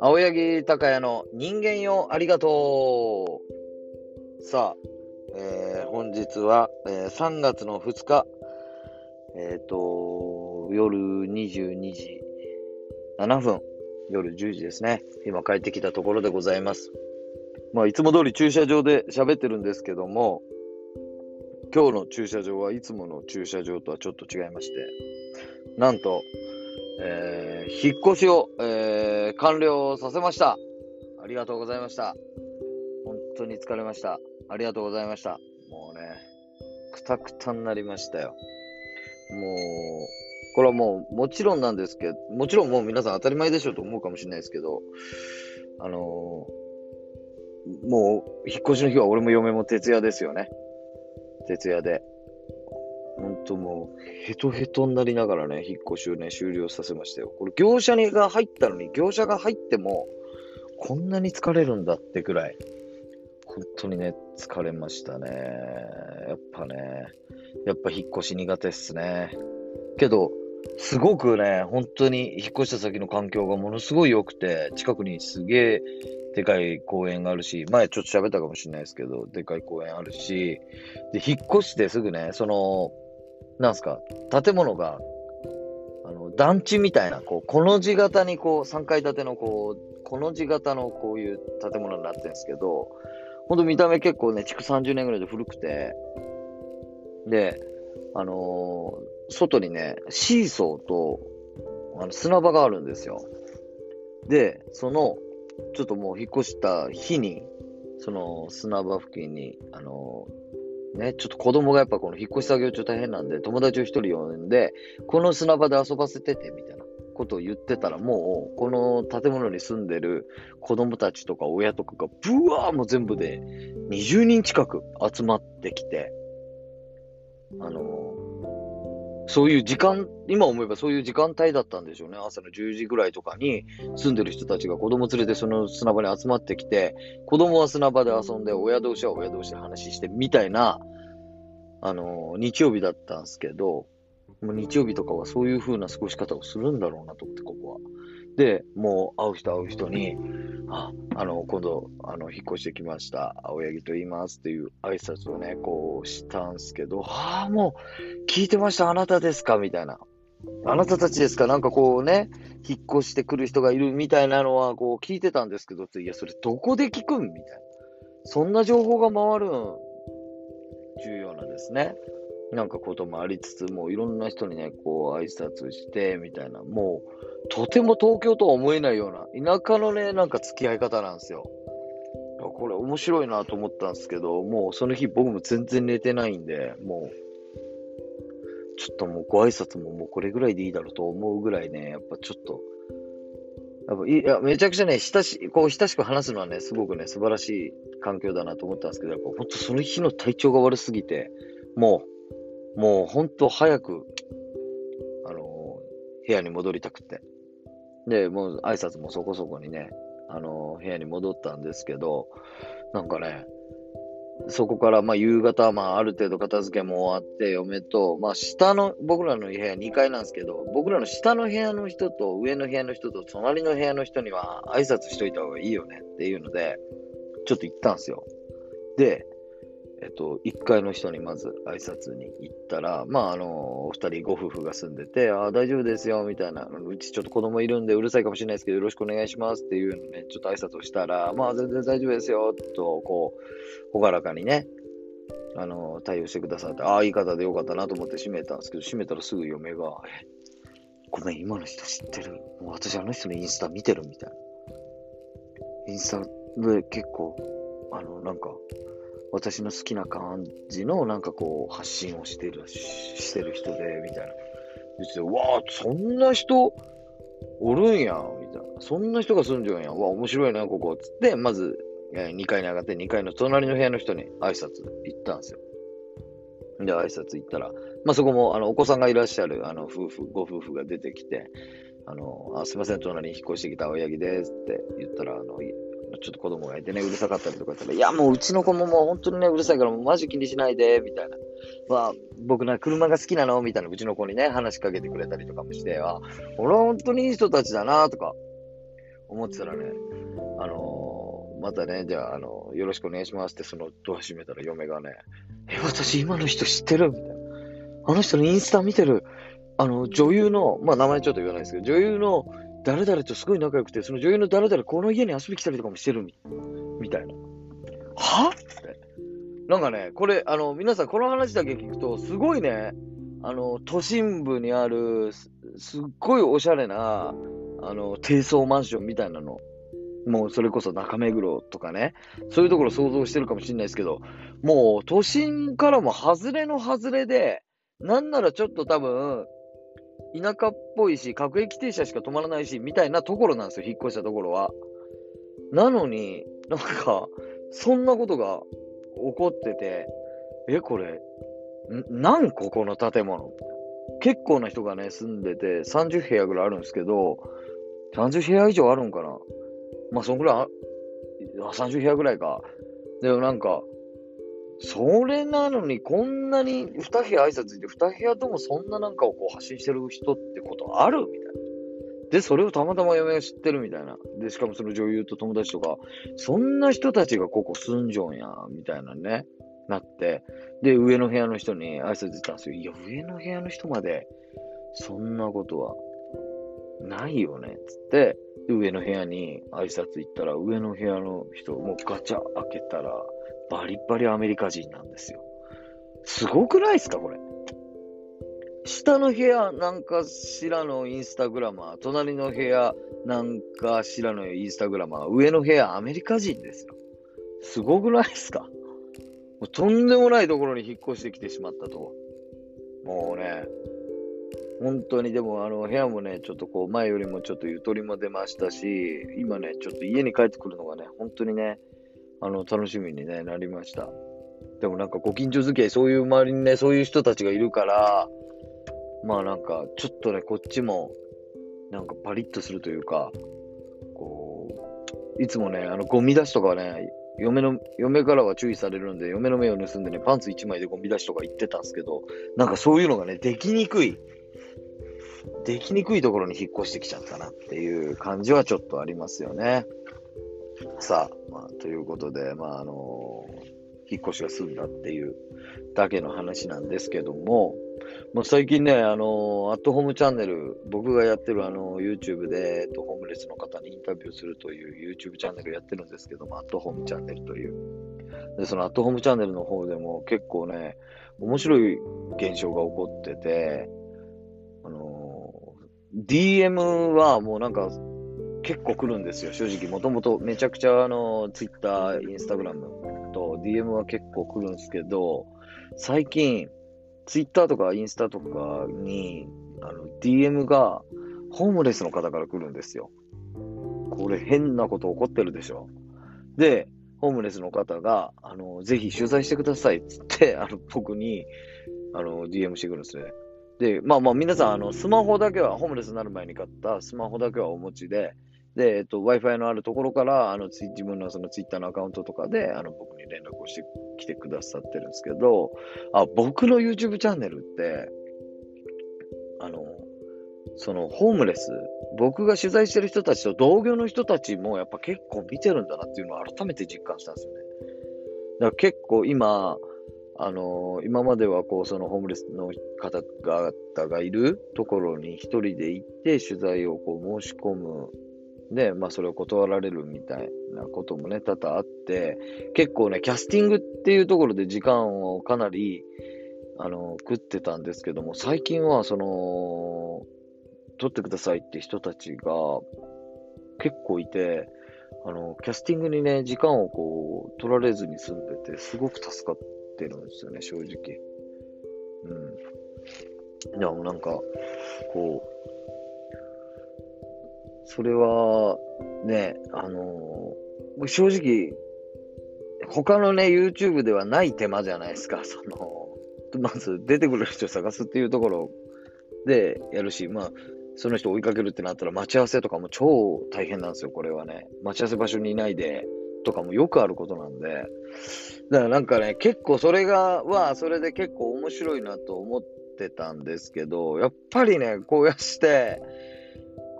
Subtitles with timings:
[0.00, 3.40] 青柳高也の人間よありがと
[4.40, 4.42] う。
[4.42, 4.88] さあ、
[5.36, 8.26] えー、本日は、えー、3月の2日、
[9.36, 10.96] えっ、ー、と、夜
[11.28, 12.20] 22時
[13.18, 13.60] 7分、
[14.10, 15.02] 夜10時ですね。
[15.26, 16.92] 今帰ってきたところでございます。
[17.72, 20.42] まあ、いつも通り駐車場で喋ってるんですけども、
[21.72, 24.74] 今日の駐車場はいつもの駐車場とはちょっと違いまして、
[25.78, 26.22] なんと、
[27.00, 30.56] えー、引っ越しを、えー、完了させました。
[31.22, 32.16] ありがとうございました。
[33.04, 34.18] 本当に疲れました。
[34.48, 35.38] ありがとうございました。
[35.70, 36.00] もうね、
[36.92, 38.34] くたくたになりましたよ。
[39.30, 44.82] もう、これはもう、もちろんなんですけど、もちろんもう皆さん当たり前でしょうと思うかもしれないですけど、
[45.78, 50.50] あのー、もう、引っ越しの日は俺も嫁も徹夜ですよね。
[51.46, 52.02] 徹夜で。
[53.18, 57.32] ほんともう、ヘトヘトになりながらね、引っ越しをね、終了させましたよ。
[57.38, 60.06] これ、業者にが入ったのに、業者が入っても、
[60.78, 62.56] こんなに疲れるんだってくらい、
[63.44, 65.28] 本当にね、疲れましたね。
[66.28, 67.08] やっぱね、
[67.66, 69.36] やっぱ引っ越し苦手っすね。
[69.98, 70.30] けど、
[70.78, 75.82] すごくね、本当に引っ越した先の環境がものすごい良くて、近くにすげえ
[76.34, 80.60] でかい公園があるし、前ちょっと喋ったかもしれないですけど、でかい公園あるし、
[81.12, 82.92] で、引っ越してすぐね、その、
[83.58, 84.00] なんすか、
[84.42, 85.00] 建物が、
[86.04, 92.88] あの、団地みたいな、こう、この字型にこう、3階建てのこう、この字型のこういう建物になってるんですけど、
[93.48, 95.94] ほんと見た目結構ね、築30年ぐらいで古くて、
[97.26, 97.60] で、
[98.14, 101.20] あのー、外にね、シーソーと、
[102.00, 103.20] あの砂場があるんですよ。
[104.28, 105.16] で、その、
[105.74, 107.42] ちょっともう引っ越した日に、
[107.98, 114.72] その砂場付近に、あのー、ね、ちょっと子供がやっぱこの引っ越し作業中大変なんで、友達を一人呼んで、
[115.06, 120.26] この砂場で遊ばせてて、みたいなことを言ってたら、もう、この建物に住んでる
[120.60, 123.40] 子供たちとか親とかが、ブワーもう全部で
[123.90, 124.82] 20人近く
[125.14, 126.12] 集まってきて、
[127.60, 128.09] あの
[129.30, 132.18] そういう時間、今思えばそういう時間帯だったんでしょうね。
[132.18, 133.64] 朝の10時ぐらいとかに
[133.94, 136.96] 住んでる人たちが子供連れてその砂場に集まってきて、
[137.26, 140.80] 子供は砂場で遊んで、親同士は親同士で話してみたいな、
[141.80, 143.86] あの日曜日だったんですけど、
[144.42, 147.78] もう日曜日とかはそういう風な過ごし方をするんだろうなと思って、ここは。
[148.36, 150.16] で、もう会う人会う人に、
[150.68, 153.34] あ、あの、今度、あの、引っ越してきました。
[153.42, 158.88] 青柳と言いますっていう挨拶をね、こうしたんすけど、ああ、もう、聞いてました。
[158.88, 159.98] あなたですかみたいな。
[160.64, 161.46] あなたたちですか？
[161.46, 162.30] なんかこうね、
[162.66, 167.24] 引っ越してくる人がいるみたいなのは、こう聞いてたんですけど、いや、それどこで聞くん？
[167.24, 167.46] みたいな。
[168.24, 169.50] そんな情報が回るん、
[171.04, 171.94] 重要なですね。
[172.52, 177.02] なんかこともありつつ、もういろんな人にね、こう挨拶して、みたいな、も
[177.44, 181.48] う、とても東京とは思えないような、田舎のね、なんか付き合い方なんですよ。
[182.40, 192.60] これ面白いなと思ったんですけど、もうその日僕も全然寝てないんで、もう、ちょっともうご挨拶ももうこれぐらいでいいだろうと思うぐらいね、やっぱちょっと、
[193.88, 201.30] やっぱいやめちゃくちゃね、親しこう親しく話すのはね、すごくね、素晴らしい環境だなと思ったんですけど、やっぱ本当その日の体調が悪すぎて、
[201.76, 202.19] もう、
[202.76, 204.06] もう本当早く、
[205.26, 207.20] あのー、部屋に戻りたくて。
[208.06, 209.90] で、もう挨拶もそこそこにね、
[210.28, 212.28] あのー、部屋に戻ったんですけど、
[212.92, 213.46] なんかね、
[214.48, 226.78] そこから、まあ、夕方、まあ、ある程度片付けも終わって、嫁と、まあ、下の、僕らの部屋2階なんですけど、僕らの下の部屋の人と上の部屋の人と隣の部屋の人には挨拶しといた方がいいよねっていうので、
[227.46, 228.24] ちょっと行ったんですよ。
[228.96, 229.26] で、
[230.02, 243.40] えっと、1階の人にまず挨拶に行ったら、まあ、あの、お二人ご夫婦が住んでて、ああ、大丈夫ですよ、みたいな、うちちょっと子供いるんでうるさいかもしれないですけど、よろしくお願いしますっていうのね、ちょっと挨拶をしたら、まあ、全然大丈夫ですよ、と、こう、
[243.92, 244.66] ほがらかにね、
[245.56, 250.26] あの、対応してくださって、ああ、いい方でよかったなと思って閉めたんですけど、閉めたらすぐ嫁が、え、
[251.10, 252.40] ごめん、今の人知ってる。
[252.60, 254.36] もう私あの人のインスタ見てるみたいな。
[255.88, 256.20] インスタ
[256.56, 257.36] で結構、
[257.92, 258.50] あの、なんか、
[259.32, 264.32] 私の好きな感じのなんかこう発信をしてる、してる人で、みたいな。
[264.98, 266.74] 言ってわあ、そんな人
[267.60, 268.80] おるんや、みたいな。
[268.80, 269.92] そんな人が住んじゃうんや。
[269.92, 270.96] わあ、面白いな、ここ。
[270.96, 271.78] つって、まず、
[272.12, 275.58] 2階に上がって、2階の隣の部屋の人に挨拶行ったんですよ。
[276.80, 277.70] で、挨拶行ったら、
[278.04, 281.50] まあそこも、あの、お子さんがいらっしゃる、あの、夫婦、ご夫婦が出てきて、
[282.06, 285.58] あの、あすいません、隣に引っ越してきた青柳ですって言ったら、あ、の
[286.18, 291.36] ちょっと子供がいてね、うるさかったりとかったら、いや、もううちの子ももう本当にね、うるさいから、もうマジ気にしないで、みたいな。
[291.88, 292.12] まあ、
[292.46, 296.20] 僕な、車が好きなのみたいな、うちの子にね、話しかけてくれたりとかもして、あ、
[296.58, 298.32] 俺は本当にいい人たちだな、とか、
[299.28, 299.84] 思ってたらね、
[300.58, 305.14] あのー、またね、じゃあ、あのー、よろしくお願いしますって、そのドア閉めたら嫁がね、
[305.68, 307.34] え、私今の人知ってるみたいな。
[308.06, 309.24] あの人のインスタ見てる。
[309.76, 312.44] あの、女優の、まあ名前ちょっと言わないですけど、女優の
[312.84, 316.34] 誰々とすごい仲良くて、その女優の誰々この家に遊び来たりとかもしてるみ
[317.00, 317.34] みたいな。
[318.16, 318.50] は？
[318.50, 319.00] って。
[319.68, 322.92] なんかね、これ、あの、皆さんこの話だけ聞くと、すごいね、
[323.42, 327.34] あの、都心部にあるす、すっごいおしゃれな、
[327.82, 329.58] あの、低層マンションみたいなの。
[330.26, 332.14] もうそれこそ中目黒とかね、
[332.50, 334.20] そういうところ想像してるかもしれないですけど、
[334.62, 337.62] もう都心からも外れの外れで、
[338.00, 339.46] なんならちょっと多分、
[340.34, 344.70] 田舎っぽいし、各駅停車しか止まらないし、みたいなところなんですよ、引っ越したところは。
[345.72, 347.28] なのに、なんか、
[347.70, 348.60] そんなことが
[349.14, 350.06] 起こってて、
[350.68, 351.20] え、これ、
[351.90, 353.52] ん、なんここの建物？
[354.20, 357.38] 結構な人がね、住んでて、30部屋ぐらいあるんですけど、
[358.14, 359.38] 30部屋以上あるんかな？
[360.12, 360.66] まあ、そんぐらいあ、
[361.72, 362.60] 30部屋ぐらいか。
[363.22, 363.82] でもなんか、
[364.80, 371.50] それなのに、こんなに2部屋挨拶いて、2部屋ともそんななんかをこう発信してる人ってことあるみたいな。
[372.30, 374.16] で、それをたまたま嫁が知ってるみたいな。
[374.38, 375.98] で、しかもその女優と友達とか、
[376.36, 379.46] そんな人たちがここ住んじょんや、みたいなね、
[379.88, 380.42] なって、
[380.82, 382.74] で、上の部屋の人に挨拶行ったんですよ。
[382.76, 384.28] いや、上の部屋の人まで、
[384.94, 385.94] そんなことは
[387.02, 388.38] ないよね、つって、
[388.68, 393.12] 上の部屋に挨拶行ったら、上の部屋の人、もうガチャ開けたら、
[393.70, 395.42] バリバリアメリカ人なんですよ。
[396.24, 397.38] すごくないですか、これ？
[398.84, 402.94] 下の部屋なんかしらのインスタグラマー、隣の部屋
[403.26, 406.94] なんかしらのインスタグラマー、上の部屋アメリカ人ですよ。
[407.62, 408.60] すごくないですか？
[408.60, 412.12] もうとんでもないところに引っ越してきてしまったと。
[413.04, 413.66] もうね、
[414.82, 421.78] 本当にでもあの部屋もね、ちょっとこう前よりもちょっとゆとりも出ましたし、今ね、ちょっと家に帰ってくるのがね、本当にね、
[422.40, 424.08] あの、楽しみに、ね、なりました。
[424.80, 428.28] でもなんかご近所付き合い、そういう周りにね、そういう人たちがいるから、
[429.24, 431.10] まあなんか、ちょっとね、こっちも、
[431.90, 433.30] なんかパリッとするというか、
[434.14, 434.68] こ
[435.38, 442.22] う、いつもね、あの、ゴミ出しとかね、嫁の、嫁からは注意されるんで、嫁の目を盗んでね、パンツ1枚でゴミ出しとか言ってたんですけど、
[442.56, 444.18] なんかそういうのがね、できにくい。
[445.64, 449.86] できにくいところに引っ越してきちゃったなっていう感じはちょっとありますよね。
[450.98, 453.46] さあ、まあ、ということで、まあ、あの
[454.10, 455.34] 引っ越しが済んだっていう
[455.94, 457.74] だけの話なんですけども、
[458.34, 467.74] もう最近ね、あのアットホームチャンネル、僕がやってるあの YouTube で、えっと、ホームレスの方にインタビューするという YouTube チャンネルやってるんですけども、アットホームチャンネルという。
[468.58, 470.96] で、そのアットホームチャンネルの方でも結構ね、
[471.38, 471.98] 面白い
[472.36, 473.88] 現象が起こってて、
[474.84, 475.52] あの
[476.26, 477.90] DM はもうなんか
[478.62, 479.88] 結構来るんですよ、正直。
[479.90, 485.46] もともとめちゃくちゃあの、Twitter、Instagram と DM は結構来るんですけど、
[485.96, 486.68] 最近、
[487.26, 489.48] Twitter とかインスタとかに、
[489.82, 491.02] あの、DM が
[491.50, 493.10] ホームレスの方から来るんですよ。
[494.10, 495.88] これ変なこと起こってるでしょ。
[496.56, 496.88] で、
[497.20, 501.46] ホームレスの方が、あの、ぜひ取材してくださいっつって、 あの、僕に、
[502.14, 503.24] あの、DM してくるんですね。
[503.78, 508.34] で、まあまあ皆さん、あの、スマホだけは、ホームレスになる前に買ったスマホだけはお持ちで、
[508.80, 513.84] で、えっと、Wi-Fi のあるところから、あの、自分のその Twitter のアカウントとかで、あの、僕に連絡をして
[514.16, 515.70] きてくださってるんですけど、
[516.14, 518.08] あ、僕の YouTube チャンネルって、
[519.60, 519.84] あの、
[520.76, 521.70] その、ホームレス、
[522.16, 527.58] 僕が取材してる人たちと同業の人たちもやっぱ結構見てるんだなっていうのを改めて実感したんですよね。
[528.60, 529.76] だから結構今、
[530.42, 538.08] あの今まではこう、そのホームレスの方々がいるところに一人で行って取材をこう申し込む
[538.70, 542.38] で、まあそれを断られるみたいなこともね、多々あって、
[542.74, 546.04] 結構ね、キャスティングっていうところで時間をかなり、
[546.78, 550.26] あの、食ってたんですけども、最近はその、
[550.98, 552.52] 取ってくださいって人たちが
[553.78, 554.68] 結構いて、
[555.24, 559.58] あの、キャスティングにね、時間をこう、取られずに済んでて、すごく助かっ
[559.98, 561.20] てるんですよね、正直。
[562.24, 563.78] うん。
[563.78, 564.40] でもなんか、
[565.12, 565.69] こう、
[567.90, 568.78] それは、
[569.24, 571.72] ね、あのー、正直、
[572.88, 575.42] 他のね、YouTube ではない手間じゃないですか。
[575.44, 578.70] その、まず出てくる人を探すっていうところ
[579.44, 580.52] でやるし、まあ、
[580.94, 584.68] その人追いかけるってなったら待ち合わせとかも超大変なんですよ、これはね。
[584.84, 586.06] 待ち合わせ場所にいないで、
[586.44, 587.86] とかもよくあることなんで。
[588.70, 592.64] だからなんかね、結構それが、は、それで結構面白いなと思っ
[592.96, 596.00] てたんですけど、やっぱりね、こうやして、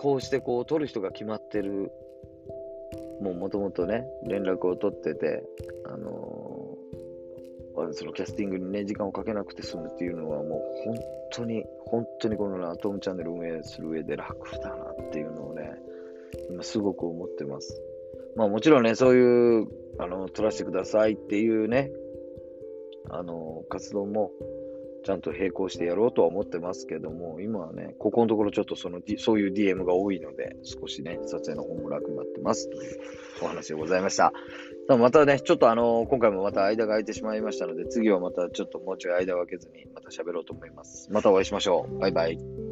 [0.00, 1.92] こうしてこう取る人が決まってる、
[3.20, 5.44] もうもともとね、連絡を取ってて、
[5.84, 10.98] あのー、そのキャスティングにね、時間をかけなくて済むっていうのはもう本
[11.34, 15.70] 当に、本当にこのアトムチャンネル運営する上で楽だなっていうのをね、
[16.48, 17.78] 今すごく思ってます。
[18.36, 21.90] まあもちろんね、そういう、あの、取らせてくださいっていうね、
[23.10, 24.30] あの、活動も、
[25.02, 33.00] ちゃんと並行してやろうとは思ってますけども、今はね、ここのところちょっとその、D そういう DM が多いので、少しね、撮影の方も楽になってますという
[33.42, 34.32] お話でございました。
[34.88, 41.08] またね、ちょっとあの、今回もまた間が空いてしまいましたので、次はまたちょっともうちょい間を空けずにまた喋ろうと思います。
[41.10, 41.98] またお会いしましょう。
[41.98, 42.69] バイバイ。